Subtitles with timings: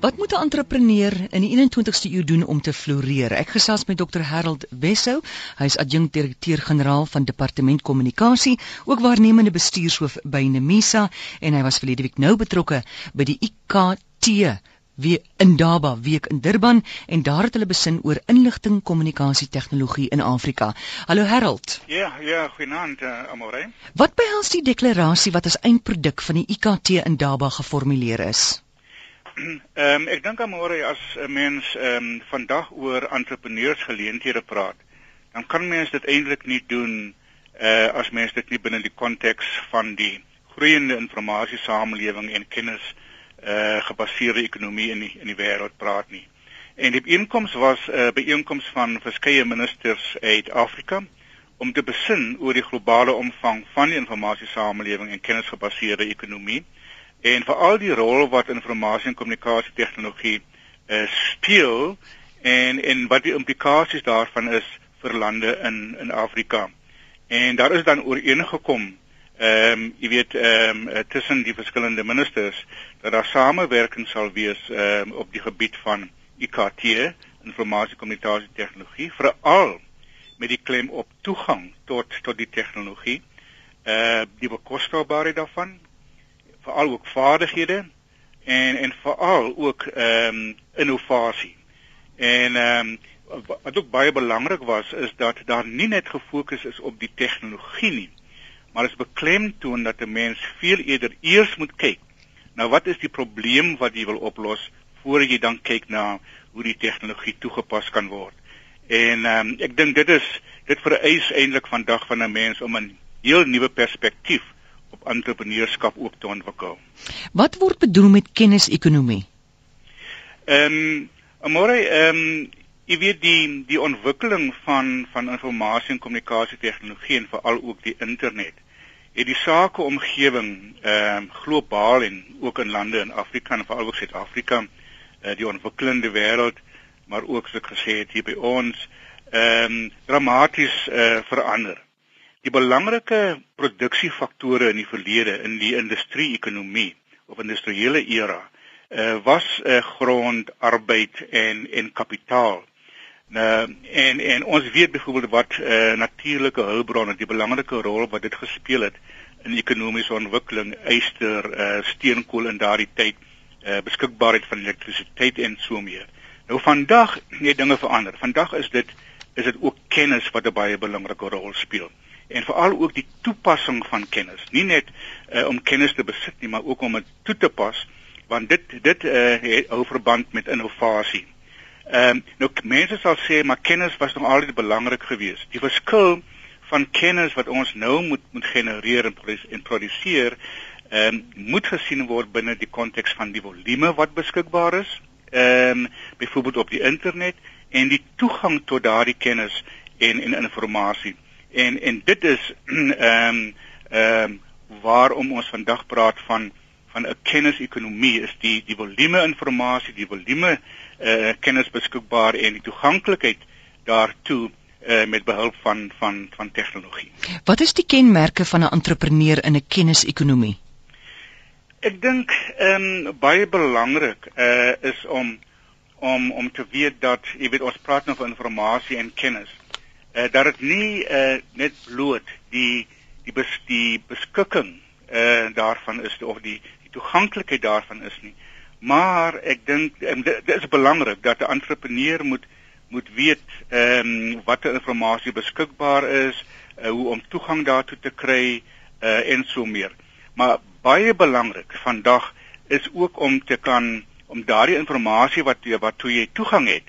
[0.00, 3.32] Wat moet 'n entrepreneur in die 21ste eeu doen om te floreer?
[3.32, 4.22] Ek gesels met Dr.
[4.22, 5.20] Harold Wessou.
[5.58, 11.10] Hy is adjunkdirekteur-generaal van Departement Kommunikasie, ook waarnemende bestuurshoof by Nemisa
[11.40, 12.82] en hy was verlede week nou betrokke
[13.12, 14.30] by die IKT
[14.94, 20.08] wie in Daba week in Durban en daar het hulle besin oor inligting kommunikasie tegnologie
[20.08, 20.74] in Afrika.
[21.06, 21.80] Hallo Harold.
[21.86, 23.68] Ja, ja, goeienaand uh, Amore.
[23.92, 28.62] Wat behels die deklarasie wat as eindproduk van die IKT in Daba geformuleer is?
[29.34, 34.76] Ehm um, ek dink Amore as 'n mens ehm um, vandag oor entrepreneursgeleenthede praat,
[35.32, 37.14] dan kan mens dit eintlik nie doen
[37.60, 40.24] uh as mens dit nie binne die konteks van die
[40.54, 42.94] groeiende informasiesamelewing en kennis
[43.44, 46.26] uh gebaseerde ekonomie in die, in die wêreld praat nie.
[46.74, 51.02] En die inkomste was 'n uh, byeenkoms van verskeie ministers uit Afrika
[51.56, 56.64] om te besin oor die globale omvang van die informasiesamelewing en kennisgebaseerde ekonomie
[57.20, 60.40] en veral die rol wat informasie en kommunikasie tegnologie
[60.88, 61.96] uh, speel
[62.42, 64.66] en en wat die implikasies daarvan is
[65.00, 66.68] vir lande in in Afrika.
[67.28, 68.96] En daar is dan ooreengekom
[69.40, 72.66] ehm um, jy weet ehm um, tussen die verskillende ministers
[73.00, 79.12] dat daar samewerking sal wees ehm um, op die gebied van IKT, informasie kommunikasie tegnologie,
[79.12, 79.80] veral
[80.38, 83.22] met die klem op toegang tot tot die tegnologie,
[83.82, 85.78] eh uh, die bekostigbaarheid daarvan,
[86.70, 87.84] veral ook vaardighede
[88.44, 91.56] en en veral ook ehm um, innovasie.
[92.16, 92.98] En ehm um,
[93.62, 97.90] wat ook baie belangrik was is dat daar nie net gefokus is op die tegnologie
[97.90, 98.10] nie,
[98.72, 101.98] maar is beklemtoon dat 'n mens veel eerder eers moet kyk
[102.54, 104.70] na wat is die probleem wat jy wil oplos
[105.02, 106.18] voor jy dan kyk na
[106.52, 108.34] hoe die tegnologie toegepas kan word.
[108.86, 112.76] En ehm um, ek dink dit is dit vereis eintlik vandag van 'n mens om
[112.76, 114.42] 'n heel nuwe perspektief
[114.90, 116.78] op entrepreneurskap ook te ontwikkel.
[117.32, 119.26] Wat word bedoel met kennisekonomie?
[120.44, 121.10] Ehm um,
[121.40, 122.50] amore ehm um,
[122.90, 127.94] jy weet die die ontwikkeling van van informasie en kommunikasie tegnologie en veral ook die
[127.98, 128.56] internet
[129.14, 130.50] het die sakeomgewing
[130.82, 135.46] ehm um, globaal en ook in lande in Afrika en veral ook Suid-Afrika uh, die
[135.46, 136.58] ontwikkelende wêreld
[137.06, 138.88] maar ook soos ek gesê het hier by ons
[139.30, 141.78] ehm um, dramaties uh, verander.
[142.40, 146.94] Die belangrike produksiefaktore in die verlede in die industrie-ekonomie
[147.28, 152.62] of industriële era uh, was uh, grond, arbeid en en kapitaal.
[153.36, 158.40] Nou en en ons weet byvoorbeeld wat uh, natuurlike hulpbronne die belangrike rol wat dit
[158.46, 158.96] gespeel het
[159.44, 163.20] in ekonomiese ontwikkeling, yster, uh, steenkool in daardie tyd,
[163.68, 166.08] uh, beskikbaarheid van elektrisiteit en so meer.
[166.48, 168.16] Nou vandag het dinge verander.
[168.16, 169.00] Vandag is dit
[169.36, 171.92] is dit ook kennis wat 'n baie belangrike rol speel
[172.30, 174.44] en veral ook die toepassing van kennis.
[174.50, 174.90] Nie net
[175.32, 177.86] uh, om kennis te besit nie, maar ook om dit toe te pas
[178.30, 181.26] want dit dit uh, hou verband met innovasie.
[181.90, 185.46] Ehm um, nou mense sal sê maar kennis was nog altyd belangrik geweest.
[185.50, 186.20] Die verskil
[186.70, 189.16] van kennis wat ons nou moet moet genereer en,
[189.50, 190.36] en produseer
[190.88, 195.00] ehm um, moet gesien word binne die konteks van die volume wat beskikbaar is.
[195.30, 195.88] Ehm um,
[196.22, 197.34] byvoorbeeld op die internet
[197.70, 199.64] en die toegang tot daardie kennis
[199.98, 201.16] en en inligting
[201.52, 203.54] en en dit is ehm um,
[203.90, 204.40] ehm um,
[204.82, 206.52] waarom ons vandag praat van
[206.92, 210.58] van 'n kennisekonomie is die die volume inligting, die volume
[210.98, 213.38] eh uh, kennis beskikbaar en die toeganklikheid
[213.84, 214.50] daartoe
[214.88, 217.10] uh, met behulp van van van tegnologie.
[217.44, 220.58] Wat is die kenmerke van 'n entrepreneur in 'n kennisekonomie?
[221.80, 225.38] Ek dink ehm um, baie belangrik eh uh, is om
[225.98, 229.59] om om te weet dat jy weet ons praat nou van inligting en kennis
[230.14, 232.86] uh, dat dit nie uh, net bloot die
[233.24, 234.80] die bes, die beskikking
[235.12, 238.34] uh, daarvan is of die die toeganklikheid daarvan is nie.
[238.80, 242.46] Maar ek dink dit, dit is belangrik dat 'n entrepreneur moet
[242.88, 246.44] moet weet ehm um, watter inligting beskikbaar is
[246.82, 248.62] uh, hoe om toegang daartoe te kry
[249.02, 249.92] uh, en so meer.
[250.34, 252.34] Maar baie belangrik vandag
[252.66, 256.88] is ook om te kan om daardie inligting wat wat toe jy toegang het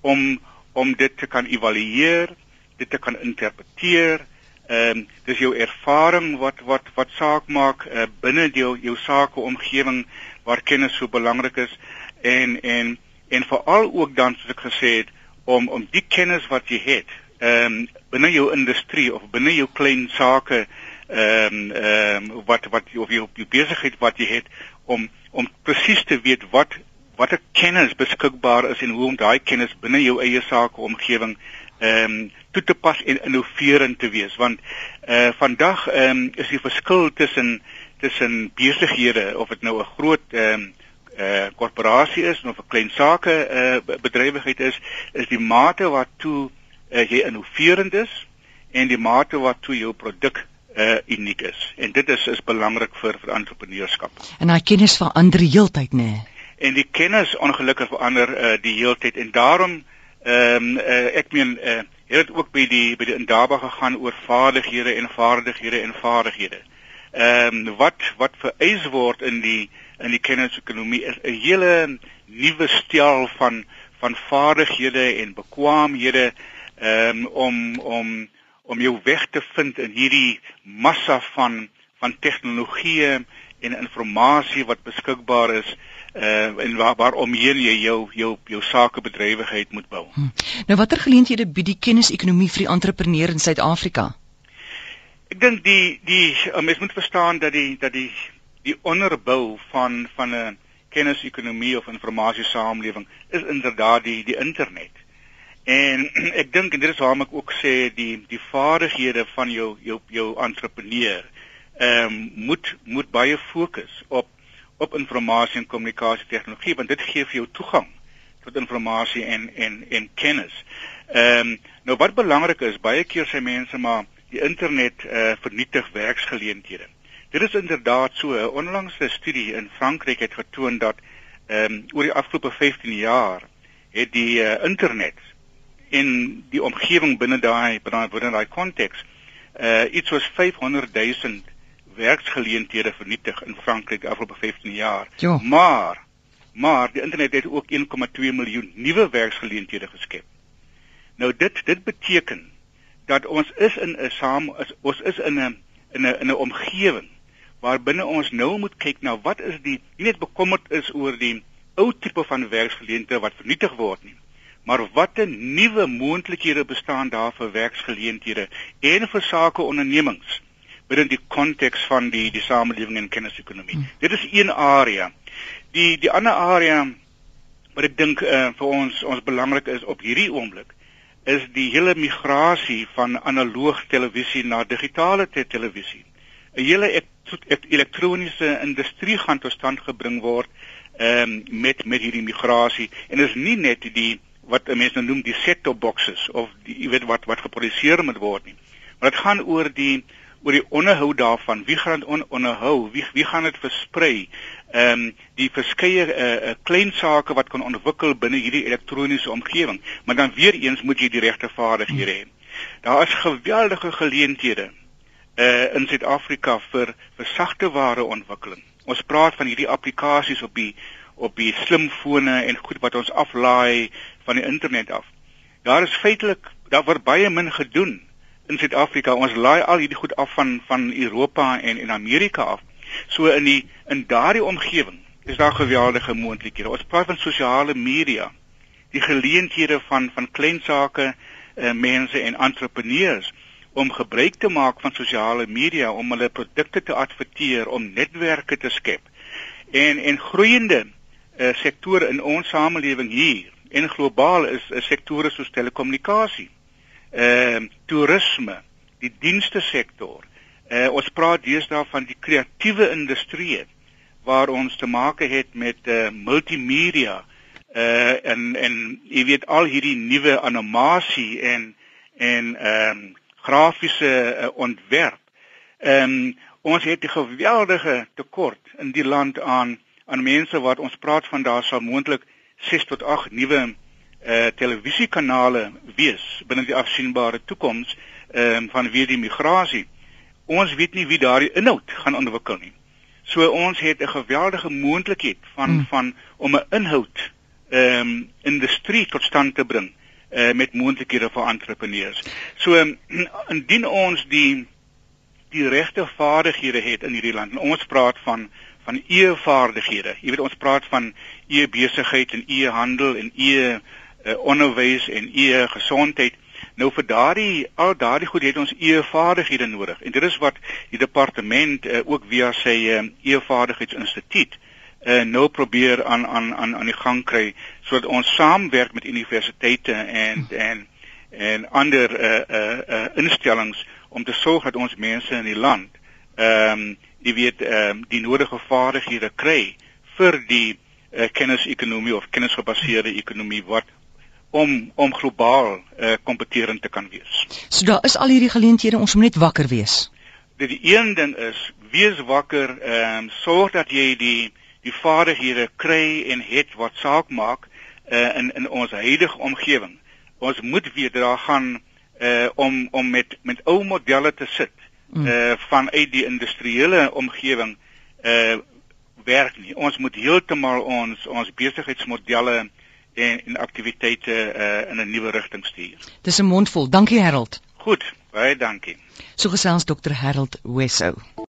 [0.00, 0.40] om
[0.72, 2.34] om dit te kan evalueer
[2.82, 4.26] dit te kan interpreteer.
[4.66, 10.04] Ehm um, dis jou ervaring wat wat wat saak maak uh, binne jou jou sakeomgewing
[10.46, 11.72] waar kennis so belangrik is
[12.22, 12.98] en en
[13.28, 15.10] en veral ook dan soos ek gesê het
[15.44, 17.10] om om die kennis wat jy het
[17.42, 20.66] ehm um, binne jou industrie of binne jou klein sake
[21.08, 24.46] ehm um, ehm um, wat wat of jou, jou besigheid wat jy het
[24.84, 26.78] om om presies te weet wat
[27.16, 31.36] watter kennis beskikbaar is en hoe om daai kennis binne jou eie sakeomgewing
[31.80, 34.60] ehm um, toe te pas en innoverend te wees want
[35.00, 37.62] eh uh, vandag ehm um, is die verskil tussen
[38.00, 40.72] tussen besighede of dit nou 'n groot ehm um,
[41.18, 44.80] uh korporasie is of 'n klein sake uh bedrywigheid is,
[45.12, 46.50] is die mate waartoe
[46.90, 48.26] uh, jy innoverend is
[48.70, 50.46] en die mate waartoe jou produk
[50.76, 51.72] uh uniek is.
[51.76, 54.10] En dit is is belangrik vir vir entrepreneurskap.
[54.38, 56.02] En daai kennis verander heeltyd, nê?
[56.02, 56.20] Nee.
[56.56, 59.82] En die kennis ongelukkig verander uh die heeltyd en daarom
[60.22, 63.96] ehm um, uh, ek meen uh het dit ook by die by die indaba gegaan
[63.96, 66.60] oor vaardighede en vaardighede en vaardighede.
[67.12, 72.68] Ehm um, wat wat vereis word in die in die kennisekonomie is 'n hele nuwe
[72.68, 73.64] stel van
[74.00, 76.32] van vaardighede en bekwaamhede
[76.76, 78.28] ehm um, om om
[78.62, 81.68] om jou weg te vind in hierdie massa van
[82.02, 83.14] van tegnologieë
[83.62, 85.76] en inligting wat beskikbaar is
[86.14, 90.06] uh en waar waaromheen jy jou jou jou sakebedrywigheid moet bou.
[90.14, 90.28] Hm.
[90.66, 94.10] Nou watter geleenthede bied die kennisekonomie vir die entrepreneur in Suid-Afrika?
[95.32, 98.10] Ek dink die die uh, mens moet verstaan dat die dat die
[98.62, 100.58] die onderbou van van 'n
[100.88, 104.92] kennisekonomie of informasiesamelewing is inderdaad die die internet.
[105.64, 106.10] En
[106.42, 110.00] ek dink en dit is waarom ek ook sê die die vaardighede van jou jou
[110.08, 111.24] jou entrepreneur
[111.78, 114.28] ehm um, moet moet baie fokus op
[114.76, 117.86] op informasie en kommunikasie tegnologie want dit gee vir jou toegang
[118.44, 120.64] tot informasie en en en kennis.
[121.06, 125.36] Ehm um, nou wat belangrik is, baie keer sê mense maar die internet eh uh,
[125.40, 126.86] vernietig werksgeleenthede.
[127.30, 128.32] Dit is inderdaad so.
[128.32, 130.96] 'n Onlangse studie in Frankryk het getoon dat
[131.46, 133.42] ehm um, oor die afgelope 15 jaar
[133.90, 135.18] het die uh, internet
[135.88, 139.04] in die omgewing binne daai binne daai konteks
[139.60, 141.51] uh iets soos 500 000
[141.96, 145.08] werksgeleenthede vernietig in Frankryk die afgelope 15 jaar.
[145.16, 145.38] Jo.
[145.38, 146.04] Maar
[146.52, 150.24] maar die internet het ook 1,2 miljoen nuwe werksgeleenthede geskep.
[151.16, 152.50] Nou dit dit beteken
[153.06, 155.56] dat ons is in 'n saam is, ons is in 'n
[155.92, 157.08] in 'n in 'n omgewing
[157.60, 161.18] waar binne ons nou moet kyk na wat is die nie net bekommerd is oor
[161.18, 161.42] die
[161.74, 164.16] ou tipe van werksgeleenthede wat vernietig word nie
[164.64, 168.48] maar watter nuwe moontlikhede bestaan daar vir werksgeleenthede
[168.80, 170.40] en vir sake ondernemings
[170.88, 173.78] binne die konteks van die die samelewing en kennisekonomie.
[173.78, 173.88] Hmm.
[173.98, 175.10] Dit is een area.
[175.72, 176.84] Die die ander area
[177.74, 180.74] wat ek dink uh, vir ons ons belangrik is op hierdie oomblik
[181.24, 186.04] is die hele migrasie van analoog televisie na digitale te televisie.
[186.56, 187.02] 'n Hele
[187.70, 190.50] elektroniese industrie gaan tot stand gebring word
[190.98, 195.22] ehm um, met met hierdie migrasie en is nie net die wat mense nou noem
[195.22, 198.56] die set-top boxes of die jy weet wat wat geproduseer moet word nie.
[198.98, 200.04] Maar dit gaan oor die
[200.42, 201.64] oor die onderhou daarvan.
[201.64, 202.90] Wie gaan dit on, onderhou?
[202.92, 204.28] Wie wie gaan dit versprei?
[204.70, 209.80] Ehm um, die verskeie uh, uh, klein sake wat kan ontwikkel binne hierdie elektroniese omgewing.
[210.04, 212.24] Maar dan weer eens moet jy die regte vaardighede hê.
[212.80, 214.70] Daar is geweldige geleenthede
[215.36, 218.62] uh in Suid-Afrika vir vir sagte ware ontwikkeling.
[218.84, 220.74] Ons praat van hierdie applikasies op die
[221.14, 223.90] op die slimfone en goed wat ons aflaai
[224.24, 225.04] van die internet af.
[225.62, 228.00] Daar is feitelik daar word baie min gedoen
[228.52, 229.14] in Suid-Afrika.
[229.14, 232.60] Ons laai al hierdie goed af van van Europa en en Amerika af.
[233.08, 236.68] So in die in daardie omgewing is daar geweldige moontlikhede.
[236.68, 238.30] Ons praat van sosiale media.
[238.90, 241.14] Die geleenthede van van klein sake,
[241.56, 243.32] uh, mense en entrepreneurs
[243.72, 248.68] om gebruik te maak van sosiale media om hulle produkte te adverteer, om netwerke te
[248.68, 249.00] skep.
[249.70, 255.50] En en groeiende uh, sektore in ons samelewing hier en globaal is 'n sektore soos
[255.50, 256.50] telekommunikasie,
[257.12, 258.62] ehm uh, toerisme,
[258.98, 260.24] die dienste sektor.
[260.70, 263.64] Uh, ons praat deesdae van die kreatiewe industrie
[264.24, 267.24] waar ons te maak het met uh, multimedia
[267.74, 268.74] uh en en
[269.08, 271.74] jy weet al hierdie nuwe animasie en
[272.16, 275.20] en ehm um, grafiese uh, ontwerp.
[275.78, 280.96] Ehm um, ons het 'n geweldige tekort in die land aan aan mense wat ons
[280.96, 282.22] praat van daar sal moontlik
[282.56, 283.74] 6 tot 8 nuwe
[284.26, 287.96] uh televisiekanale wees binne die afsienbare toekoms
[288.30, 289.86] ehm uh, van wie die migrasie.
[290.46, 292.72] Ons weet nie wie daardie inhoud gaan ontwikkel nie.
[293.22, 295.86] So ons het 'n geweldige moontlikheid van hmm.
[295.90, 297.32] van om 'n inhoud
[297.70, 299.92] ehm um, industrie tot stand te bring
[300.30, 302.22] uh met moontlikhede vir entrepreneurs.
[302.56, 302.76] So
[303.54, 304.66] indien ons die
[305.50, 307.56] die regte vaardighede het in hierdie land.
[307.56, 308.50] Ons praat van
[308.84, 310.16] van e-vaardighede.
[310.20, 311.12] Jy weet ons praat van
[311.46, 313.78] e-besigheid en e-handel en e
[314.24, 316.34] uh, onderwys en e-gesondheid.
[316.74, 320.02] Nou vir daardie al daardie goed het ons e-vaardighede nodig.
[320.02, 320.58] En dit is wat
[320.90, 324.58] die departement uh, ook via sy uh, e-vaardigheidsinstituut
[325.04, 329.92] uh, nou probeer aan aan aan aan die gang kry sodat ons saamwerk met universiteite
[329.92, 330.86] en en
[331.30, 335.88] en ander uh, uh, uh, instellings om te sorg dat ons mense in die land
[336.34, 339.76] ehm um, jy weet ehm um, die nodige vaardighede kry
[340.16, 340.78] vir die
[341.12, 343.84] uh, kennisekonomie of kennisgebaseerde ekonomie wat
[344.52, 347.46] om om globaal uh, kompeterend te kan wees.
[347.68, 350.10] So daar is al hierdie geleenthede, ons moet net wakker wees.
[350.60, 355.68] Dit die een ding is, wees wakker, ehm um, sorg dat jy die die vaardighede
[355.76, 357.68] kry en het wat saak maak
[358.10, 359.96] uh, in in ons huidige omgewing.
[360.38, 361.80] Ons moet weet daar gaan
[362.20, 364.74] uh om om met met ou modelle te sit
[365.06, 365.26] mm.
[365.26, 367.76] uh vanuit die industriële omgewing
[368.22, 368.58] uh
[369.24, 369.74] werk nie.
[369.76, 372.68] Ons moet heeltemal ons ons besigheidsmodelle
[373.14, 375.98] en en aktiwiteite uh in 'n nuwe rigting stuur.
[376.22, 376.88] Dis 'n mondvol.
[376.88, 377.60] Dankie Harold.
[377.76, 378.96] Goed, baie dankie.
[379.34, 381.14] So gesels Dr Harold Wessow.